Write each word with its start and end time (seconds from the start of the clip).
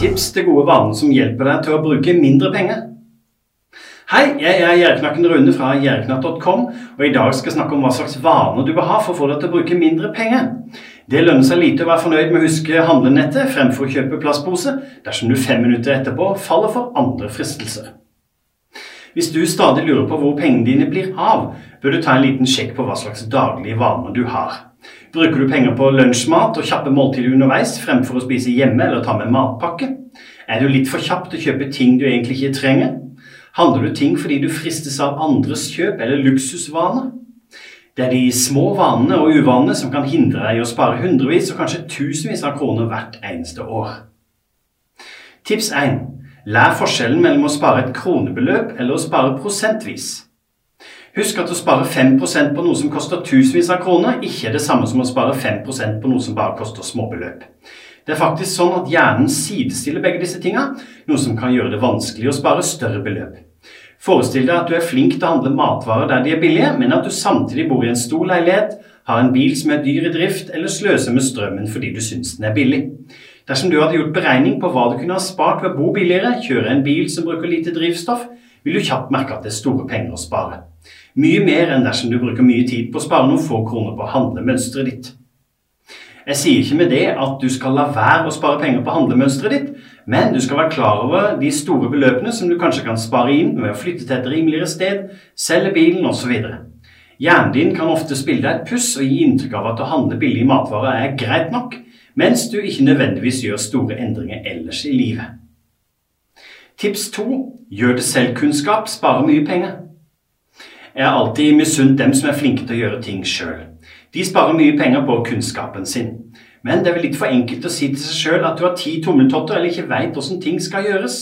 tips 0.00 0.30
til 0.32 0.46
gode 0.48 0.64
vaner 0.68 0.96
som 0.96 1.10
hjelper 1.12 1.44
deg 1.44 1.66
til 1.66 1.76
å 1.76 1.82
bruke 1.84 2.14
mindre 2.16 2.48
penger. 2.54 2.86
Hei, 4.10 4.24
jeg 4.42 4.62
er 4.64 4.78
Gjerknakken 4.80 5.26
Rune 5.28 5.52
fra 5.54 5.74
gjerknatt.com, 5.78 6.62
og 6.96 7.02
i 7.04 7.12
dag 7.14 7.34
skal 7.36 7.50
jeg 7.50 7.56
snakke 7.58 7.76
om 7.76 7.84
hva 7.84 7.92
slags 7.94 8.16
vaner 8.24 8.64
du 8.66 8.72
bør 8.74 8.88
ha 8.88 8.96
for 9.04 9.12
å 9.12 9.18
få 9.18 9.28
deg 9.30 9.42
til 9.42 9.50
å 9.50 9.54
bruke 9.58 9.76
mindre 9.78 10.10
penger. 10.16 10.48
Det 11.10 11.20
lønner 11.26 11.44
seg 11.46 11.60
lite 11.60 11.84
å 11.84 11.90
være 11.90 12.04
fornøyd 12.06 12.32
med 12.32 12.40
å 12.40 12.46
huske 12.46 12.86
handlenettet 12.88 13.52
fremfor 13.52 13.86
å 13.86 13.92
kjøpe 13.92 14.22
plastpose 14.24 14.74
dersom 15.04 15.30
du 15.30 15.36
fem 15.38 15.60
minutter 15.66 15.98
etterpå 15.98 16.32
faller 16.48 16.72
for 16.72 16.96
andre 16.98 17.28
fristelser. 17.30 17.92
Hvis 19.12 19.30
du 19.34 19.42
stadig 19.46 19.84
lurer 19.84 20.08
på 20.08 20.16
hvor 20.22 20.36
pengene 20.38 20.64
dine 20.64 20.88
blir 20.90 21.12
av, 21.18 21.50
bør 21.82 21.98
du 21.98 22.02
ta 22.02 22.16
en 22.16 22.24
liten 22.24 22.48
sjekk 22.48 22.72
på 22.78 22.88
hva 22.88 22.96
slags 22.98 23.26
daglige 23.30 23.78
vaner 23.78 24.16
du 24.16 24.24
har. 24.32 24.69
Bruker 25.12 25.42
du 25.42 25.48
penger 25.50 25.74
på 25.76 25.90
lunsjmat 25.94 26.58
og 26.58 26.66
kjappe 26.66 26.92
måltider 26.94 27.34
underveis 27.34 27.76
fremfor 27.82 28.20
å 28.20 28.24
spise 28.24 28.52
hjemme 28.54 28.84
eller 28.86 29.04
ta 29.04 29.16
med 29.18 29.32
matpakke? 29.34 29.88
Er 30.50 30.62
du 30.62 30.70
litt 30.70 30.88
for 30.90 31.02
kjapp 31.02 31.28
til 31.30 31.38
å 31.38 31.44
kjøpe 31.46 31.70
ting 31.74 31.98
du 31.98 32.06
egentlig 32.08 32.38
ikke 32.40 32.58
trenger? 32.60 32.96
Handler 33.58 33.88
du 33.88 33.94
ting 33.94 34.16
fordi 34.18 34.38
du 34.42 34.48
fristes 34.52 35.00
av 35.02 35.18
andres 35.22 35.68
kjøp 35.74 36.00
eller 36.00 36.22
luksusvaner? 36.24 37.10
Det 37.96 38.06
er 38.06 38.14
de 38.14 38.30
små 38.32 38.70
vanene 38.78 39.18
og 39.18 39.34
uvanene 39.34 39.74
som 39.76 39.90
kan 39.92 40.06
hindre 40.08 40.44
deg 40.46 40.60
i 40.60 40.62
å 40.62 40.68
spare 40.68 41.02
hundrevis 41.02 41.50
og 41.52 41.58
kanskje 41.60 41.82
tusenvis 41.90 42.46
av 42.46 42.54
kroner 42.58 42.86
hvert 42.88 43.18
eneste 43.26 43.66
år. 43.66 44.06
Tips 45.44 45.72
1. 45.74 45.98
Lær 46.46 46.76
forskjellen 46.78 47.20
mellom 47.20 47.48
å 47.48 47.52
spare 47.52 47.82
et 47.82 47.94
kronebeløp 47.96 48.76
eller 48.78 48.94
å 48.94 49.02
spare 49.02 49.34
prosentvis. 49.42 50.29
Husk 51.16 51.40
at 51.42 51.50
å 51.50 51.56
spare 51.58 51.86
5% 51.90 52.52
på 52.54 52.62
noe 52.62 52.78
som 52.78 52.90
koster 52.92 53.22
tusenvis 53.26 53.70
av 53.74 53.80
kroner, 53.82 54.20
ikke 54.22 54.46
er 54.46 54.52
det 54.54 54.62
samme 54.62 54.86
som 54.86 55.00
å 55.02 55.06
spare 55.08 55.34
5% 55.34 55.96
på 56.02 56.10
noe 56.10 56.22
som 56.22 56.36
bare 56.36 56.54
koster 56.60 56.86
småbeløp. 56.86 57.42
Det 58.06 58.14
er 58.14 58.20
faktisk 58.20 58.52
sånn 58.54 58.76
at 58.78 58.90
hjernen 58.90 59.26
sidestiller 59.30 60.04
begge 60.04 60.22
disse 60.22 60.38
tinga, 60.42 60.68
noe 61.10 61.18
som 61.18 61.34
kan 61.38 61.50
gjøre 61.54 61.72
det 61.74 61.80
vanskelig 61.82 62.30
å 62.30 62.36
spare 62.36 62.62
større 62.66 63.02
beløp. 63.02 63.40
Forestill 64.00 64.46
deg 64.46 64.54
at 64.54 64.70
du 64.70 64.76
er 64.78 64.86
flink 64.86 65.16
til 65.16 65.26
å 65.26 65.34
handle 65.34 65.52
matvarer 65.58 66.06
der 66.08 66.22
de 66.24 66.36
er 66.36 66.40
billige, 66.40 66.70
men 66.78 66.94
at 66.94 67.04
du 67.04 67.10
samtidig 67.12 67.66
bor 67.68 67.82
i 67.84 67.90
en 67.90 67.98
stor 67.98 68.24
leilighet, 68.30 68.78
har 69.10 69.20
en 69.20 69.34
bil 69.34 69.58
som 69.58 69.74
er 69.74 69.82
dyr 69.82 70.06
i 70.08 70.14
drift, 70.14 70.54
eller 70.54 70.70
sløser 70.70 71.12
med 71.12 71.26
strømmen 71.26 71.68
fordi 71.74 71.90
du 71.96 72.00
syns 72.04 72.36
den 72.38 72.46
er 72.48 72.54
billig. 72.56 72.84
Dersom 73.50 73.72
du 73.72 73.80
hadde 73.80 73.98
gjort 73.98 74.14
beregning 74.14 74.60
på 74.62 74.70
hva 74.70 74.92
du 74.92 75.00
kunne 75.00 75.18
ha 75.18 75.22
spart 75.22 75.64
ved 75.64 75.74
å 75.74 75.78
bo 75.82 75.90
billigere, 75.96 76.36
kjøre 76.46 76.70
en 76.70 76.84
bil 76.86 77.10
som 77.10 77.26
bruker 77.26 77.50
lite 77.50 77.74
drivstoff, 77.74 78.28
vil 78.62 78.78
du 78.78 78.86
kjapt 78.86 79.10
merke 79.10 79.34
at 79.34 79.42
det 79.42 79.50
er 79.50 79.58
store 79.58 79.90
penger 79.90 80.14
å 80.14 80.22
spare. 80.28 80.60
Mye 81.20 81.40
mer 81.44 81.72
enn 81.74 81.84
dersom 81.84 82.12
du 82.12 82.18
bruker 82.20 82.44
mye 82.46 82.64
tid 82.68 82.92
på 82.92 83.00
å 83.00 83.04
spare 83.04 83.28
noen 83.28 83.42
få 83.44 83.64
kroner 83.66 83.96
på 83.98 84.08
handlemønsteret 84.12 84.88
ditt. 84.88 85.10
Jeg 86.26 86.38
sier 86.38 86.60
ikke 86.62 86.76
med 86.78 86.92
det 86.92 87.06
at 87.10 87.40
du 87.42 87.48
skal 87.50 87.74
la 87.76 87.88
være 87.92 88.28
å 88.28 88.32
spare 88.34 88.60
penger 88.60 88.84
på 88.86 88.94
handlemønsteret 88.94 89.52
ditt, 89.52 89.86
men 90.06 90.32
du 90.34 90.38
skal 90.40 90.60
være 90.60 90.72
klar 90.76 91.02
over 91.04 91.34
de 91.40 91.50
store 91.52 91.90
beløpene 91.92 92.32
som 92.32 92.48
du 92.48 92.56
kanskje 92.60 92.84
kan 92.86 93.00
spare 93.00 93.34
inn 93.34 93.56
ved 93.58 93.72
å 93.72 93.78
flytte 93.78 94.06
til 94.06 94.16
et 94.16 94.28
rimeligere 94.30 94.68
sted, 94.70 95.02
selge 95.36 95.74
bilen 95.76 96.06
osv. 96.06 96.32
Hjernen 97.20 97.52
din 97.52 97.74
kan 97.76 97.90
ofte 97.92 98.16
spille 98.16 98.44
deg 98.46 98.62
et 98.62 98.70
puss 98.70 98.94
og 98.96 99.04
gi 99.04 99.24
inntrykk 99.26 99.58
av 99.58 99.72
at 99.72 99.82
å 99.82 99.90
handle 99.90 100.20
billige 100.20 100.48
matvarer 100.48 101.02
er 101.02 101.18
greit 101.20 101.52
nok, 101.52 101.76
mens 102.16 102.46
du 102.52 102.60
ikke 102.60 102.86
nødvendigvis 102.86 103.42
gjør 103.44 103.60
store 103.60 103.98
endringer 104.00 104.46
ellers 104.46 104.86
i 104.88 104.94
livet. 104.94 105.36
Tips 106.80 107.10
to 107.12 107.26
gjør 107.68 107.98
det 107.98 108.06
selv-kunnskap 108.08 108.88
sparer 108.88 109.26
mye 109.26 109.44
penger. 109.44 109.76
Jeg 110.94 111.06
har 111.06 111.18
alltid 111.18 111.56
misunt 111.56 111.98
dem 111.98 112.14
som 112.14 112.30
er 112.30 112.38
flinke 112.38 112.64
til 112.66 112.76
å 112.76 112.80
gjøre 112.80 113.02
ting 113.04 113.20
sjøl. 113.26 113.66
De 114.14 114.24
sparer 114.26 114.56
mye 114.58 114.78
penger 114.78 115.04
på 115.06 115.20
kunnskapen 115.28 115.86
sin. 115.86 116.16
Men 116.66 116.82
det 116.82 116.90
er 116.90 116.96
vel 116.98 117.06
litt 117.06 117.18
for 117.18 117.30
enkelt 117.30 117.64
å 117.64 117.72
si 117.72 117.92
til 117.92 118.02
seg 118.02 118.16
sjøl 118.18 118.46
at 118.46 118.58
du 118.58 118.66
har 118.66 118.74
ti 118.76 118.96
tommeltotter 119.04 119.56
eller 119.56 119.70
ikke 119.70 119.88
veit 119.88 120.18
åssen 120.18 120.40
ting 120.42 120.58
skal 120.60 120.88
gjøres. 120.88 121.20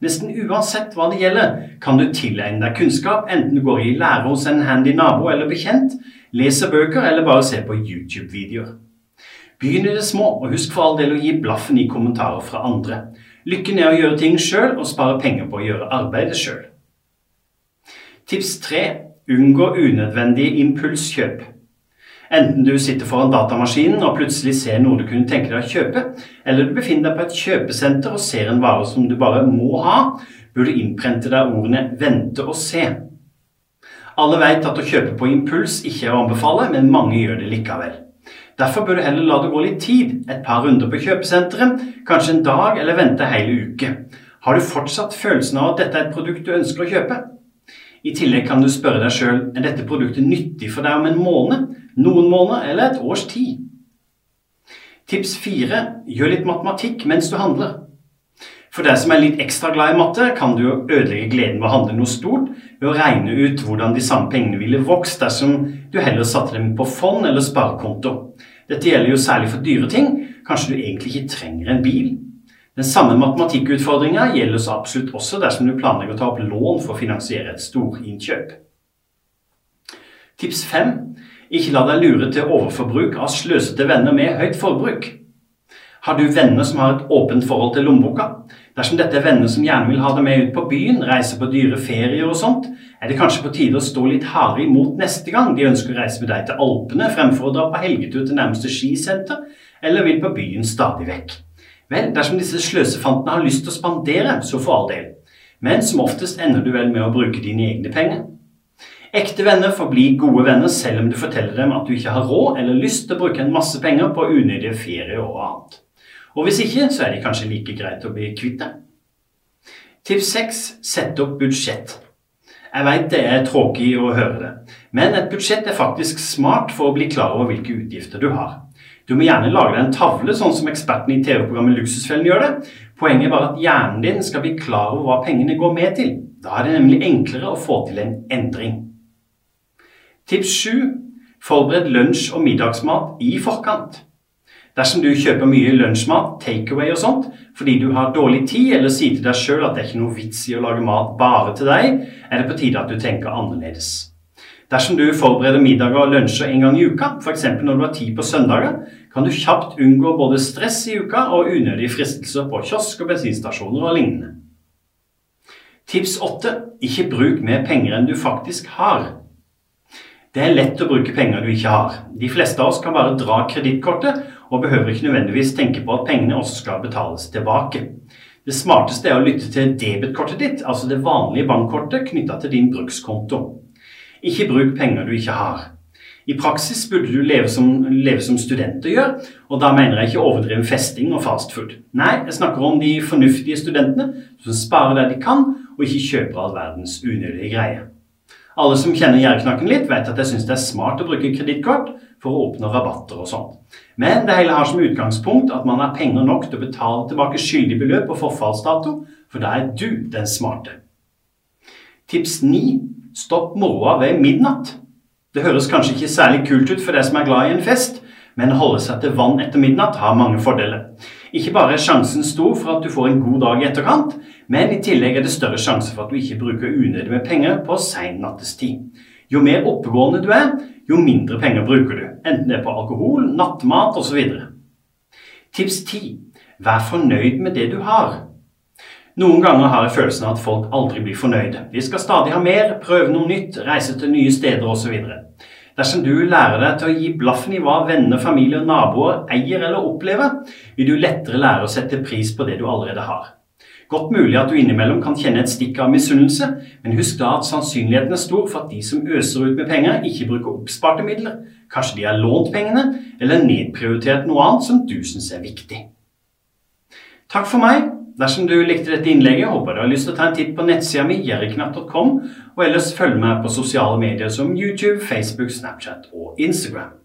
Nesten 0.00 0.30
uansett 0.46 0.94
hva 0.96 1.10
det 1.12 1.18
gjelder, 1.20 1.56
kan 1.82 1.98
du 2.00 2.06
tilegne 2.14 2.62
deg 2.62 2.78
kunnskap, 2.78 3.26
enten 3.28 3.58
du 3.58 3.60
går 3.66 3.82
i 3.82 3.96
lære 4.00 4.30
hos 4.30 4.46
en 4.48 4.62
handy 4.64 4.94
nabo 4.96 5.28
eller 5.28 5.50
bekjent, 5.50 5.98
leser 6.32 6.72
bøker 6.72 7.04
eller 7.04 7.26
bare 7.26 7.44
ser 7.44 7.66
på 7.66 7.76
YouTube-videoer. 7.76 8.78
Begynn 9.60 9.90
i 9.90 9.92
det 9.92 10.06
små, 10.06 10.38
og 10.40 10.54
husk 10.54 10.72
for 10.72 10.86
all 10.86 10.96
del 10.96 11.12
å 11.12 11.20
gi 11.20 11.34
blaffen 11.42 11.76
i 11.82 11.88
kommentarer 11.90 12.40
fra 12.40 12.62
andre. 12.64 13.02
Lykken 13.44 13.82
er 13.82 13.90
å 13.90 13.98
gjøre 13.98 14.20
ting 14.22 14.40
sjøl 14.40 14.78
og 14.78 14.88
spare 14.88 15.20
penger 15.20 15.50
på 15.50 15.60
å 15.60 15.66
gjøre 15.66 15.90
arbeidet 15.98 16.38
sjøl. 16.40 16.62
Tips 18.30 18.56
3. 18.64 19.09
Unngå 19.30 19.66
unødvendige 19.78 20.56
impulskjøp. 20.64 21.42
Enten 22.34 22.64
du 22.66 22.78
sitter 22.78 23.06
foran 23.06 23.30
datamaskinen 23.30 24.02
og 24.02 24.16
plutselig 24.16 24.56
ser 24.58 24.80
noe 24.82 24.98
du 24.98 25.04
kunne 25.06 25.26
tenke 25.30 25.52
deg 25.52 25.60
å 25.60 25.70
kjøpe, 25.70 26.02
eller 26.42 26.66
du 26.66 26.74
befinner 26.74 27.10
deg 27.10 27.18
på 27.18 27.26
et 27.28 27.38
kjøpesenter 27.38 28.16
og 28.16 28.22
ser 28.24 28.50
en 28.50 28.62
vare 28.62 28.88
som 28.90 29.06
du 29.06 29.14
bare 29.20 29.44
må 29.46 29.84
ha, 29.84 30.00
bør 30.54 30.66
du 30.66 30.72
innprente 30.74 31.30
deg 31.30 31.54
ordene 31.54 31.84
'vente 32.00 32.42
og 32.42 32.58
se'. 32.58 32.88
Alle 34.18 34.42
vet 34.42 34.66
at 34.66 34.78
å 34.78 34.88
kjøpe 34.90 35.16
på 35.18 35.30
impuls 35.30 35.80
ikke 35.86 36.08
er 36.08 36.14
å 36.14 36.24
anbefale, 36.24 36.68
men 36.74 36.90
mange 36.90 37.22
gjør 37.22 37.38
det 37.38 37.54
likevel. 37.54 37.92
Derfor 38.58 38.84
bør 38.84 38.98
du 38.98 39.02
heller 39.02 39.22
la 39.30 39.42
det 39.42 39.50
gå 39.50 39.62
litt 39.64 39.80
tid, 39.80 40.24
et 40.28 40.42
par 40.44 40.64
runder 40.66 40.90
på 40.90 41.06
kjøpesenteret, 41.06 41.80
kanskje 42.06 42.34
en 42.34 42.42
dag, 42.42 42.78
eller 42.78 42.98
vente 42.98 43.30
hele 43.30 43.70
uke. 43.70 43.96
Har 44.42 44.54
du 44.54 44.60
fortsatt 44.60 45.14
følelsen 45.14 45.58
av 45.58 45.70
at 45.70 45.84
dette 45.84 45.98
er 45.98 46.08
et 46.08 46.14
produkt 46.14 46.46
du 46.46 46.52
ønsker 46.52 46.82
å 46.82 46.90
kjøpe? 46.90 47.39
I 48.04 48.14
tillegg 48.16 48.46
kan 48.48 48.62
du 48.62 48.68
spørre 48.72 49.02
deg 49.02 49.12
sjøl 49.12 49.40
er 49.52 49.64
dette 49.64 49.84
produktet 49.88 50.24
nyttig 50.24 50.70
for 50.72 50.86
deg 50.86 51.00
om 51.00 51.08
en 51.10 51.20
måned, 51.20 51.66
noen 52.00 52.30
måneder 52.32 52.70
eller 52.70 52.86
et 52.86 53.02
års 53.04 53.26
tid. 53.28 53.66
Tips 55.10 55.34
fire 55.42 55.82
gjør 56.08 56.32
litt 56.32 56.48
matematikk 56.48 57.04
mens 57.10 57.28
du 57.32 57.36
handler. 57.36 57.80
For 58.70 58.86
deg 58.86 58.96
som 59.02 59.10
er 59.10 59.20
litt 59.24 59.40
ekstra 59.42 59.72
glad 59.74 59.92
i 59.92 59.98
matte, 59.98 60.28
kan 60.38 60.54
du 60.54 60.86
ødelegge 60.86 61.32
gleden 61.32 61.58
ved 61.58 61.66
å 61.66 61.72
handle 61.74 61.96
noe 61.98 62.08
stort 62.08 62.52
ved 62.80 62.88
å 62.88 62.94
regne 62.94 63.34
ut 63.34 63.64
hvordan 63.66 63.96
de 63.96 64.04
samme 64.04 64.30
pengene 64.30 64.60
ville 64.62 64.80
vokst 64.86 65.20
dersom 65.20 65.56
du 65.90 65.98
heller 66.00 66.24
satte 66.24 66.54
dem 66.54 66.72
på 66.78 66.86
fond 66.88 67.26
eller 67.26 67.44
sparekonto. 67.44 68.14
Dette 68.70 68.86
gjelder 68.86 69.10
jo 69.10 69.18
særlig 69.20 69.50
for 69.50 69.66
dyre 69.66 69.90
ting. 69.90 70.12
Kanskje 70.46 70.72
du 70.72 70.78
egentlig 70.78 71.12
ikke 71.12 71.32
trenger 71.34 71.74
en 71.74 71.82
bil, 71.82 72.12
den 72.80 72.88
samme 72.88 73.16
matematikkutfordringa 73.20 74.30
gjelder 74.32 74.60
så 74.64 74.78
absolutt 74.78 75.10
også 75.18 75.36
dersom 75.42 75.66
du 75.68 75.74
planlegger 75.76 76.14
å 76.14 76.18
ta 76.18 76.28
opp 76.30 76.38
lån 76.40 76.78
for 76.80 76.94
å 76.94 77.00
finansiere 77.00 77.52
et 77.52 77.60
storinnkjøp. 77.60 78.54
Tips 80.40 80.62
5. 80.70 80.94
Ikke 81.52 81.74
la 81.74 81.82
deg 81.90 82.06
lure 82.06 82.30
til 82.32 82.48
overforbruk 82.48 83.18
av 83.20 83.28
sløsete 83.34 83.84
venner 83.84 84.16
med 84.16 84.38
høyt 84.40 84.56
forbruk. 84.56 85.10
Har 86.06 86.16
du 86.16 86.30
venner 86.32 86.64
som 86.64 86.80
har 86.80 86.94
et 86.94 87.12
åpent 87.12 87.44
forhold 87.44 87.74
til 87.74 87.84
lommeboka? 87.84 88.30
Dersom 88.80 88.96
dette 88.96 89.20
er 89.20 89.26
venner 89.28 89.52
som 89.52 89.66
gjerne 89.66 89.90
vil 89.90 90.00
ha 90.00 90.14
deg 90.16 90.24
med 90.24 90.46
ut 90.46 90.56
på 90.56 90.64
byen, 90.72 91.04
reise 91.04 91.36
på 91.36 91.50
dyre 91.52 91.76
ferier 91.76 92.24
og 92.30 92.40
sånt, 92.40 92.70
er 92.96 93.12
det 93.12 93.20
kanskje 93.20 93.44
på 93.44 93.52
tide 93.58 93.76
å 93.76 93.84
stå 93.84 94.06
litt 94.08 94.24
hardere 94.32 94.64
imot 94.64 94.96
neste 94.96 95.36
gang 95.36 95.52
de 95.58 95.68
ønsker 95.68 95.92
å 95.92 96.00
reise 96.00 96.24
med 96.24 96.32
deg 96.32 96.48
til 96.48 96.64
Alpene 96.64 97.12
fremfor 97.12 97.50
å 97.50 97.54
dra 97.58 97.68
på 97.68 97.84
helgetur 97.84 98.24
til 98.24 98.40
nærmeste 98.40 98.72
skisenter, 98.72 99.44
eller 99.84 100.08
vil 100.08 100.24
på 100.24 100.32
byen 100.40 100.64
stadig 100.64 101.12
vekk. 101.12 101.40
Vel, 101.90 102.12
dersom 102.14 102.38
disse 102.38 102.60
sløsefantene 102.62 103.34
har 103.34 103.44
lyst 103.44 103.64
til 103.64 103.72
å 103.72 103.78
spandere, 103.78 104.36
så 104.46 104.60
for 104.62 104.76
all 104.76 104.90
del. 104.90 105.08
Men 105.60 105.82
som 105.84 106.04
oftest 106.04 106.40
ender 106.40 106.62
du 106.64 106.70
vel 106.72 106.92
med 106.92 107.02
å 107.02 107.12
bruke 107.12 107.42
dine 107.42 107.66
egne 107.72 107.90
penger. 107.92 108.24
Ekte 109.10 109.42
venner 109.42 109.72
får 109.74 109.88
bli 109.90 110.04
gode 110.18 110.44
venner 110.46 110.70
selv 110.70 111.02
om 111.02 111.08
du 111.10 111.16
forteller 111.18 111.56
dem 111.58 111.72
at 111.74 111.88
du 111.88 111.96
ikke 111.96 112.12
har 112.14 112.28
råd 112.30 112.60
eller 112.60 112.78
lyst 112.78 113.08
til 113.08 113.16
å 113.16 113.24
bruke 113.24 113.42
en 113.42 113.50
masse 113.52 113.80
penger 113.82 114.12
på 114.14 114.28
unødige 114.30 114.76
ferier 114.78 115.18
og 115.18 115.40
annet. 115.42 115.80
Og 116.38 116.46
hvis 116.46 116.60
ikke, 116.62 116.86
så 116.94 117.08
er 117.08 117.16
de 117.16 117.24
kanskje 117.24 117.50
like 117.50 117.74
greit 117.74 118.06
å 118.06 118.12
bli 118.14 118.30
kvitt 118.38 118.60
deg. 118.62 118.78
Tips 120.06 120.30
6. 120.36 120.62
Sett 120.86 121.18
opp 121.20 121.34
budsjett. 121.42 121.96
Jeg 122.70 122.86
veit 122.86 123.10
det 123.10 123.24
er 123.26 123.42
tråkig 123.42 123.90
å 123.98 124.12
høre 124.14 124.38
det, 124.38 124.50
men 124.94 125.16
et 125.18 125.26
budsjett 125.32 125.66
er 125.66 125.74
faktisk 125.74 126.22
smart 126.22 126.70
for 126.70 126.92
å 126.92 126.94
bli 126.94 127.08
klar 127.10 127.34
over 127.34 127.50
hvilke 127.50 127.74
utgifter 127.74 128.22
du 128.22 128.28
har. 128.30 128.60
Du 129.08 129.16
må 129.16 129.26
gjerne 129.26 129.52
lage 129.52 129.74
deg 129.74 129.84
en 129.84 129.94
tavle, 129.94 130.34
sånn 130.36 130.54
som 130.54 130.68
ekspertene 130.70 131.18
i 131.18 131.24
TV-programmet 131.24 131.78
Luksusfellen 131.80 132.28
gjør 132.28 132.44
det. 132.44 132.50
Poenget 133.00 133.26
er 133.26 133.32
bare 133.32 133.48
at 133.52 133.62
hjernen 133.62 134.04
din 134.04 134.20
skal 134.24 134.44
bli 134.44 134.56
klar 134.58 134.92
over 134.94 135.06
hva 135.08 135.22
pengene 135.24 135.56
går 135.58 135.74
med 135.76 135.96
til. 135.98 136.12
Da 136.40 136.58
er 136.58 136.68
det 136.68 136.76
nemlig 136.78 137.00
enklere 137.04 137.52
å 137.52 137.58
få 137.58 137.82
til 137.88 138.00
en 138.02 138.14
endring. 138.32 138.76
Tips 140.30 140.52
7. 140.62 140.84
Forbered 141.40 141.88
lunsj- 141.88 142.34
og 142.36 142.44
middagsmat 142.44 143.22
i 143.24 143.38
forkant. 143.40 144.02
Dersom 144.76 145.02
du 145.02 145.08
kjøper 145.10 145.48
mye 145.50 145.72
lunsjmat, 145.74 146.36
takeaway 146.44 146.92
og 146.92 147.00
sånt, 147.00 147.26
fordi 147.58 147.78
du 147.80 147.90
har 147.96 148.12
dårlig 148.14 148.44
tid, 148.48 148.76
eller 148.76 148.92
sier 148.92 149.16
til 149.16 149.24
deg 149.24 149.36
sjøl 149.36 149.64
at 149.66 149.74
det 149.74 149.82
er 149.82 149.88
ikke 149.90 150.02
noe 150.04 150.14
vits 150.14 150.44
i 150.48 150.54
å 150.56 150.62
lage 150.62 150.84
mat 150.84 151.16
bare 151.18 151.56
til 151.58 151.68
deg, 151.72 152.04
er 152.30 152.38
det 152.38 152.46
på 152.48 152.58
tide 152.60 152.84
at 152.84 152.92
du 152.92 153.00
tenker 153.00 153.32
annerledes. 153.32 154.09
Dersom 154.70 154.94
du 154.96 155.08
forbereder 155.18 155.58
middager 155.58 155.98
og 155.98 156.12
lunsjer 156.12 156.52
en 156.52 156.60
gang 156.62 156.76
i 156.78 156.84
uka, 156.86 157.16
f.eks. 157.18 157.42
når 157.58 157.74
du 157.74 157.80
har 157.82 157.94
tid 157.94 158.12
på 158.14 158.22
søndager, 158.22 158.76
kan 159.10 159.24
du 159.26 159.32
kjapt 159.34 159.80
unngå 159.82 160.12
både 160.18 160.38
stress 160.38 160.84
i 160.86 161.00
uka 161.00 161.24
og 161.34 161.50
unødige 161.50 161.90
fristelser 161.96 162.46
på 162.52 162.60
kiosk 162.68 163.02
og 163.02 163.10
bensinstasjoner 163.10 163.88
og 163.88 163.96
lignende. 163.98 164.36
Tips 165.90 166.20
8. 166.22 166.52
Ikke 166.86 167.08
bruk 167.10 167.40
mer 167.42 167.64
penger 167.66 167.96
enn 167.96 168.06
du 168.06 168.14
faktisk 168.14 168.68
har. 168.76 169.16
Det 170.30 170.44
er 170.44 170.54
lett 170.54 170.78
å 170.78 170.86
bruke 170.86 171.16
penger 171.16 171.42
du 171.42 171.50
ikke 171.50 171.72
har. 171.74 171.96
De 172.14 172.30
fleste 172.30 172.62
av 172.62 172.70
oss 172.70 172.78
kan 172.84 172.94
bare 172.94 173.16
dra 173.18 173.40
kredittkortet, 173.50 174.20
og 174.54 174.62
behøver 174.62 174.92
ikke 174.92 175.08
nødvendigvis 175.08 175.56
tenke 175.58 175.82
på 175.82 175.96
at 175.96 176.06
pengene 176.06 176.38
også 176.38 176.62
skal 176.62 176.84
betales 176.84 177.26
tilbake. 177.34 177.82
Det 178.46 178.54
smarteste 178.54 179.10
er 179.10 179.18
å 179.18 179.26
lytte 179.26 179.50
til 179.50 179.74
debetkortet 179.78 180.38
ditt, 180.38 180.62
altså 180.62 180.86
det 180.90 181.02
vanlige 181.02 181.50
bankkortet 181.50 182.06
knytta 182.12 182.38
til 182.38 182.54
din 182.54 182.70
brukskonto. 182.70 183.40
Ikke 184.22 184.48
bruk 184.50 184.74
penger 184.78 185.06
du 185.06 185.12
ikke 185.16 185.36
har. 185.36 185.68
I 186.28 186.36
praksis 186.38 186.84
burde 186.90 187.08
du 187.10 187.22
leve 187.24 187.48
som, 187.48 187.86
leve 187.90 188.22
som 188.22 188.36
studenter 188.38 188.92
gjør, 188.92 189.14
og 189.48 189.62
da 189.62 189.72
mener 189.74 189.98
jeg 189.98 190.12
ikke 190.12 190.24
overdreven 190.24 190.66
festing 190.68 191.14
og 191.16 191.24
fastfood. 191.24 191.72
Nei, 191.96 192.20
jeg 192.28 192.36
snakker 192.36 192.66
om 192.66 192.76
de 192.82 192.92
fornuftige 193.02 193.58
studentene 193.58 194.26
som 194.44 194.56
sparer 194.56 194.98
der 194.98 195.14
de 195.14 195.16
kan, 195.22 195.46
og 195.78 195.86
ikke 195.86 196.04
kjøper 196.04 196.42
all 196.42 196.54
verdens 196.54 197.00
unødige 197.02 197.54
greier. 197.54 197.88
Alle 198.60 198.76
som 198.76 198.94
kjenner 198.94 199.22
gjerdeknakken 199.22 199.70
litt, 199.70 199.88
vet 199.88 200.10
at 200.10 200.20
jeg 200.20 200.32
syns 200.34 200.46
det 200.46 200.54
er 200.58 200.62
smart 200.62 201.00
å 201.00 201.08
bruke 201.08 201.32
kredittkort 201.32 201.94
for 202.20 202.34
å 202.34 202.44
oppnå 202.50 202.68
rabatter 202.68 203.22
og 203.22 203.28
sånn. 203.30 203.48
Men 204.00 204.26
det 204.28 204.36
hele 204.36 204.54
har 204.54 204.68
som 204.68 204.82
utgangspunkt 204.84 205.52
at 205.54 205.64
man 205.68 205.80
har 205.80 205.94
penger 205.96 206.26
nok 206.26 206.46
til 206.48 206.60
å 206.60 206.66
betale 206.66 207.08
tilbake 207.08 207.40
skyldig 207.40 207.80
beløp 207.80 208.06
på 208.10 208.18
forfallsdato, 208.20 208.94
for 209.30 209.42
da 209.42 209.54
er 209.56 209.70
du 209.72 210.04
den 210.12 210.28
smarte. 210.28 210.82
Tips 212.10 212.40
9. 212.42 212.99
Stopp 213.14 213.56
moroa 213.58 213.96
ved 213.98 214.20
midnatt. 214.22 214.76
Det 215.34 215.42
høres 215.42 215.66
kanskje 215.70 215.96
ikke 215.96 216.10
særlig 216.10 216.44
kult 216.46 216.70
ut 216.70 216.82
for 216.82 216.94
deg 216.94 217.06
som 217.06 217.16
er 217.18 217.26
glad 217.26 217.48
i 217.48 217.54
en 217.56 217.64
fest, 217.64 217.98
men 218.38 218.52
å 218.54 218.58
holde 218.60 218.82
seg 218.84 219.00
til 219.02 219.16
vann 219.18 219.40
etter 219.42 219.62
midnatt 219.62 219.98
har 219.98 220.14
mange 220.18 220.38
fordeler. 220.42 220.84
Ikke 221.34 221.52
bare 221.54 221.74
er 221.74 221.82
sjansen 221.82 222.22
stor 222.26 222.54
for 222.58 222.76
at 222.76 222.86
du 222.86 222.90
får 222.92 223.08
en 223.10 223.22
god 223.24 223.42
dag 223.42 223.62
i 223.62 223.66
etterkant, 223.66 224.14
men 224.50 224.70
i 224.74 224.78
tillegg 224.82 225.18
er 225.18 225.26
det 225.26 225.34
større 225.34 225.58
sjanse 225.58 225.90
for 225.94 226.04
at 226.04 226.14
du 226.14 226.20
ikke 226.20 226.38
bruker 226.38 226.70
unødig 226.70 227.10
med 227.10 227.26
penger 227.26 227.58
på 227.66 227.78
sein 227.82 228.22
nattestid. 228.22 228.86
Jo 229.30 229.42
mer 229.42 229.66
oppegående 229.66 230.22
du 230.22 230.30
er, 230.34 230.54
jo 230.90 231.02
mindre 231.02 231.38
penger 231.42 231.66
bruker 231.66 231.98
du, 231.98 232.06
enten 232.22 232.46
det 232.50 232.60
er 232.60 232.64
på 232.66 232.74
alkohol, 232.74 233.26
nattmat 233.38 233.98
osv. 233.98 234.22
Tips 235.54 235.82
10. 235.90 236.16
Vær 236.62 236.82
fornøyd 236.90 237.42
med 237.42 237.58
det 237.58 237.72
du 237.74 237.80
har. 237.82 238.29
Noen 239.20 239.42
ganger 239.44 239.68
har 239.68 239.84
jeg 239.84 239.96
følelsen 239.98 240.24
av 240.24 240.36
at 240.38 240.40
folk 240.40 240.70
aldri 240.72 241.02
blir 241.04 241.16
fornøyde. 241.18 241.66
Vi 241.74 241.82
skal 241.84 242.00
stadig 242.00 242.32
ha 242.32 242.38
mer, 242.40 242.78
prøve 242.80 243.10
noe 243.12 243.28
nytt, 243.28 243.58
reise 243.66 243.98
til 244.00 244.14
nye 244.14 244.30
steder 244.32 244.64
osv. 244.64 244.94
Dersom 245.76 246.04
du 246.06 246.14
lærer 246.24 246.56
deg 246.62 246.78
til 246.80 246.88
å 246.88 246.94
gi 246.94 247.10
blaffen 247.20 247.56
i 247.56 247.60
hva 247.60 247.82
venner, 247.88 248.22
familie 248.22 248.62
og 248.62 248.70
naboer 248.70 249.26
eier 249.34 249.60
eller 249.60 249.84
opplever, 249.90 250.40
vil 250.78 250.88
du 250.88 250.96
lettere 250.96 251.42
lære 251.42 251.68
å 251.68 251.72
sette 251.72 252.00
pris 252.06 252.32
på 252.36 252.48
det 252.48 252.56
du 252.62 252.64
allerede 252.64 253.04
har. 253.10 253.28
Godt 253.92 254.14
mulig 254.14 254.38
at 254.40 254.48
du 254.48 254.56
innimellom 254.56 255.02
kan 255.04 255.18
kjenne 255.18 255.44
et 255.44 255.52
stikk 255.52 255.82
av 255.82 255.92
misunnelse, 255.92 256.50
men 256.80 256.96
husk 256.96 257.20
da 257.20 257.34
at 257.36 257.48
sannsynligheten 257.48 258.16
er 258.16 258.24
stor 258.24 258.48
for 258.48 258.62
at 258.62 258.72
de 258.72 258.80
som 258.86 259.04
øser 259.04 259.50
ut 259.50 259.56
med 259.58 259.68
penger, 259.68 260.00
ikke 260.06 260.30
bruker 260.32 260.54
oppsparte 260.54 261.04
midler. 261.04 261.42
Kanskje 261.68 262.00
de 262.00 262.08
har 262.08 262.20
lånt 262.22 262.54
pengene, 262.54 262.88
eller 263.20 263.44
nedprioritert 263.44 264.30
noe 264.30 264.46
annet 264.46 264.68
som 264.70 264.84
du 264.88 265.00
syns 265.04 265.28
er 265.34 265.44
viktig. 265.44 265.88
Takk 267.30 267.50
for 267.50 267.60
meg. 267.60 267.99
Dersom 268.18 268.46
du 268.48 268.56
likte 268.66 268.90
dette 268.90 269.10
innlegget, 269.10 269.48
håper 269.48 269.76
du 269.76 269.82
har 269.84 269.90
lyst 269.90 270.08
til 270.08 270.14
å 270.14 270.18
ta 270.18 270.28
en 270.28 270.36
titt 270.36 270.54
på 270.56 270.64
nettsida 270.66 271.04
mi 271.06 271.20
jerriknapp.com, 271.24 272.14
og 272.56 272.64
ellers 272.64 272.90
følg 272.96 273.20
meg 273.22 273.44
på 273.44 273.52
sosiale 273.54 274.00
medier 274.00 274.32
som 274.32 274.50
YouTube, 274.56 274.98
Facebook, 275.06 275.52
Snapchat 275.54 276.10
og 276.12 276.40
Instagram. 276.42 276.96